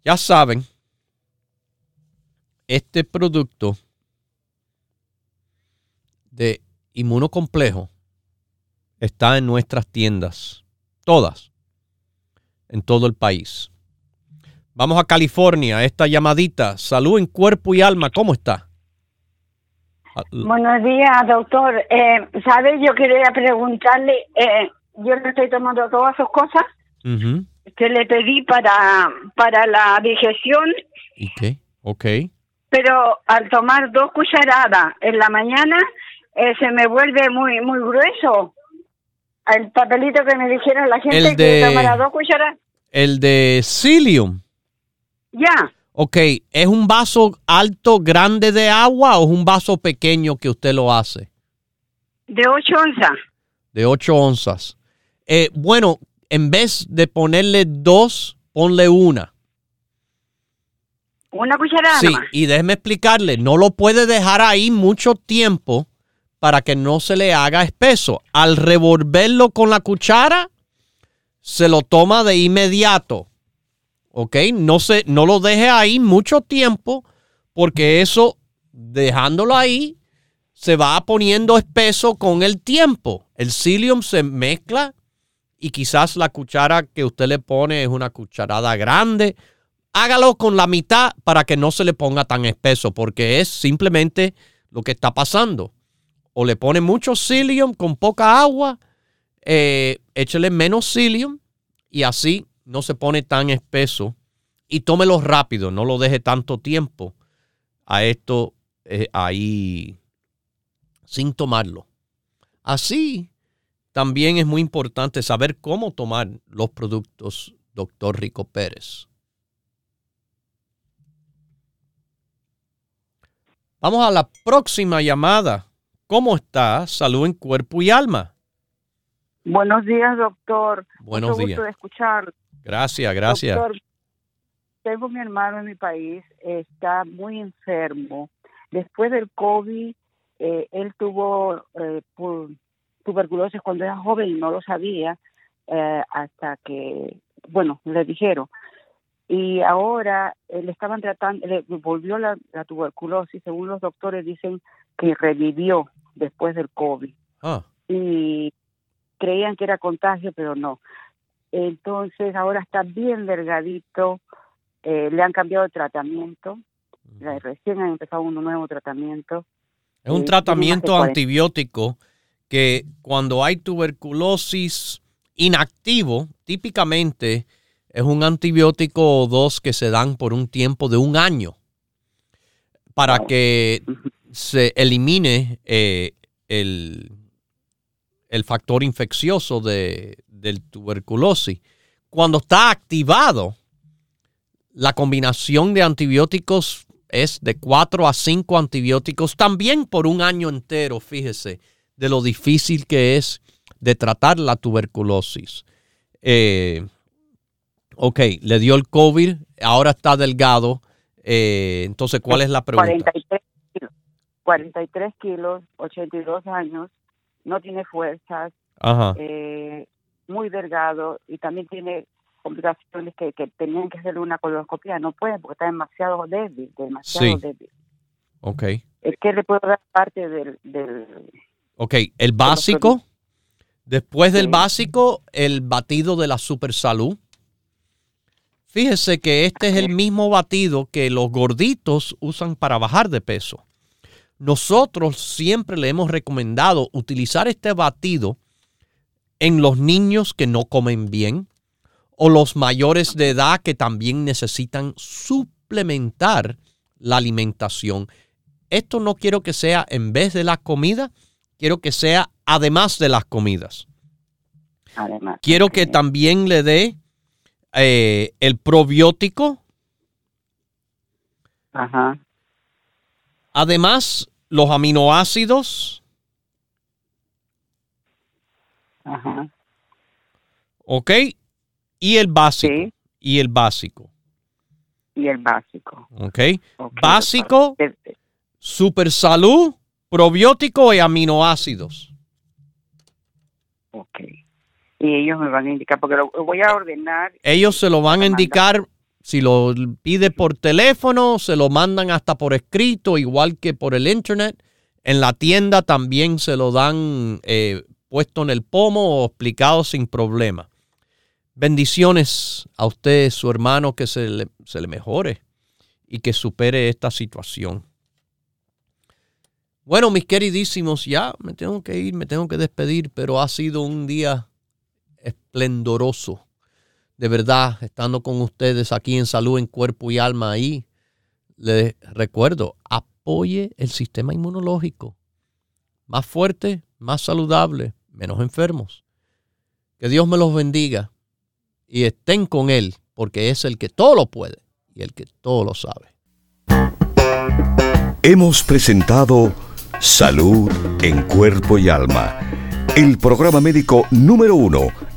[0.05, 0.65] Ya saben,
[2.69, 3.77] este producto
[6.33, 6.61] de
[6.95, 7.89] inmunocomplejo
[8.99, 10.65] está en nuestras tiendas,
[11.05, 11.53] todas,
[12.69, 13.71] en todo el país.
[14.75, 18.69] Vamos a California, esta llamadita, salud en cuerpo y alma, ¿cómo está?
[20.31, 21.75] Buenos días, doctor.
[21.89, 22.79] Eh, ¿Sabe?
[22.87, 26.63] Yo quería preguntarle, eh, yo le estoy tomando todas sus cosas
[27.03, 30.73] que le pedí para, para la digestión.
[31.83, 32.07] Ok.
[32.69, 35.79] Pero al tomar dos cucharadas en la mañana,
[36.35, 38.55] eh, se me vuelve muy muy grueso.
[39.55, 42.59] El papelito que me dijeron la gente El de- que tomara dos cucharadas.
[42.91, 44.41] El de Psyllium.
[45.33, 46.17] Ya, Ok,
[46.51, 50.93] ¿es un vaso alto, grande de agua o es un vaso pequeño que usted lo
[50.93, 51.29] hace?
[52.27, 53.19] de ocho onzas.
[53.73, 54.79] De 8 onzas.
[55.27, 55.99] Eh, bueno,
[56.31, 59.33] en vez de ponerle dos, ponle una.
[61.31, 65.87] Una cucharada Sí, y déjeme explicarle, no lo puede dejar ahí mucho tiempo
[66.43, 68.21] para que no se le haga espeso.
[68.33, 70.51] Al revolverlo con la cuchara,
[71.41, 73.29] se lo toma de inmediato.
[74.11, 74.37] ¿Ok?
[74.53, 77.05] No, se, no lo deje ahí mucho tiempo
[77.53, 78.39] porque eso,
[78.73, 79.99] dejándolo ahí,
[80.53, 83.25] se va poniendo espeso con el tiempo.
[83.37, 84.97] El psyllium se mezcla
[85.61, 89.37] y quizás la cuchara que usted le pone es una cucharada grande.
[89.93, 94.35] Hágalo con la mitad para que no se le ponga tan espeso porque es simplemente
[94.71, 95.73] lo que está pasando.
[96.33, 98.79] O le pone mucho psyllium con poca agua,
[99.43, 101.39] eh, échele menos psyllium
[101.91, 104.15] y así no se pone tan espeso.
[104.69, 107.15] Y tómelo rápido, no lo deje tanto tiempo
[107.85, 108.55] a esto
[108.85, 109.99] eh, ahí
[111.05, 111.87] sin tomarlo.
[112.63, 113.31] Así
[113.93, 119.09] también es muy importante saber cómo tomar los productos, doctor Rico Pérez.
[123.81, 125.67] Vamos a la próxima llamada.
[126.13, 126.87] ¿Cómo está?
[126.87, 128.35] Salud en cuerpo y alma.
[129.47, 130.85] Buenos días, doctor.
[131.01, 131.49] Buenos Mucho días.
[131.49, 132.35] gusto de escuchar.
[132.63, 133.57] Gracias, gracias.
[133.57, 133.79] Doctor,
[134.83, 138.29] tengo mi hermano en mi país, está muy enfermo.
[138.71, 139.95] Después del COVID,
[140.39, 142.03] eh, él tuvo eh,
[143.07, 145.17] tuberculosis cuando era joven y no lo sabía
[145.67, 147.17] eh, hasta que,
[147.49, 148.49] bueno, le dijeron.
[149.29, 154.61] Y ahora eh, le estaban tratando, le volvió la, la tuberculosis, según los doctores dicen
[154.99, 158.53] que revivió después del COVID Ah, y
[159.19, 160.81] creían que era contagio, pero no.
[161.51, 164.21] Entonces ahora está bien delgadito,
[164.83, 166.59] eh, le han cambiado de tratamiento,
[167.41, 169.45] recién han empezado un nuevo tratamiento.
[170.03, 171.99] es un Sí, tratamiento antibiótico
[172.49, 175.03] que cuando hay tuberculosis
[175.37, 177.47] inactivo, típicamente
[177.91, 181.57] es un antibiótico o dos que se dan por un tiempo de un año
[182.95, 183.27] para Wow.
[183.27, 183.83] que
[184.33, 186.13] se elimine eh,
[186.49, 187.13] el,
[188.29, 191.61] el factor infeccioso de, del tuberculosis.
[192.11, 193.57] Cuando está activado,
[194.73, 200.99] la combinación de antibióticos es de 4 a 5 antibióticos también por un año entero,
[200.99, 201.61] fíjese,
[201.97, 203.43] de lo difícil que es
[203.81, 205.65] de tratar la tuberculosis.
[206.23, 206.87] Eh,
[207.97, 210.81] ok, le dio el COVID, ahora está delgado.
[211.23, 212.87] eh, entonces, ¿cuál es la pregunta?
[212.89, 213.42] 43 kilos,
[214.45, 216.91] 43 kilos, 82 años,
[217.45, 219.15] no tiene fuerzas, Ajá.
[219.19, 219.87] eh,
[220.29, 222.07] muy delgado y también tiene
[222.43, 227.37] complicaciones que, que tenían que hacerle una colonoscopia, no puede porque está demasiado débil, demasiado
[227.39, 227.43] Sí.
[227.43, 227.71] débil.
[228.41, 228.63] Ok.
[229.03, 231.07] Es que le puedo dar parte del, del
[231.77, 233.03] Ok, el básico.
[233.85, 234.51] Después del Sí.
[234.51, 237.17] básico, el batido de la super salud.
[238.67, 243.65] Fíjese que este es el mismo batido que los gorditos usan para bajar de peso.
[244.43, 248.39] Nosotros siempre le hemos recomendado utilizar este batido
[249.39, 251.47] en los niños que no comen bien
[252.17, 256.59] o los mayores de edad que también necesitan suplementar
[256.99, 258.09] la alimentación.
[258.69, 261.13] esto no quiero que sea en vez de las comidas,
[261.57, 263.87] quiero que sea además de las comidas.
[264.97, 265.39] Además.
[265.41, 266.97] Quiero que también le dé
[267.75, 269.63] eh, el probiótico.
[271.73, 272.19] Ajá.
[273.53, 276.03] Además, los aminoácidos.
[279.03, 279.49] Ajá.
[280.85, 281.11] ¿Ok?
[281.99, 282.75] Y el básico.
[282.75, 282.93] Sí.
[283.19, 284.11] Y el básico.
[285.15, 286.07] Y el básico.
[286.11, 286.39] ¿Ok?
[286.77, 287.77] Ok, Básico,
[288.59, 289.75] super salud,
[290.11, 292.13] probiótico y aminoácidos.
[293.93, 294.21] Ok.
[294.99, 297.33] Y ellos me van a indicar, porque lo voy a ordenar.
[297.43, 298.87] Ellos se lo van a indicar,
[299.23, 304.09] si lo pide por teléfono, se lo mandan hasta por escrito, igual que por el
[304.09, 304.61] internet.
[305.05, 310.07] En la tienda también se lo dan eh, puesto en el pomo o explicado sin
[310.07, 310.69] problema.
[311.55, 315.43] Bendiciones a usted, su hermano, que se le, se le mejore
[316.07, 317.85] y que supere esta situación.
[319.85, 323.83] Bueno, mis queridísimos, ya me tengo que ir, me tengo que despedir, pero ha sido
[323.83, 324.49] un día
[325.19, 326.47] esplendoroso.
[327.23, 330.87] De verdad, estando con ustedes aquí en Salud en Cuerpo y Alma ahí,
[331.57, 335.17] les recuerdo, apoye el sistema inmunológico.
[336.07, 339.05] Más fuerte, más saludable, menos enfermos.
[339.99, 341.13] Que Dios me los bendiga
[341.87, 344.61] y estén con Él, porque es el que todo lo puede
[344.93, 346.17] y el que todo lo sabe.
[348.25, 349.53] Hemos presentado
[350.01, 350.69] Salud
[351.05, 352.41] en Cuerpo y Alma,
[352.97, 354.89] el programa médico número uno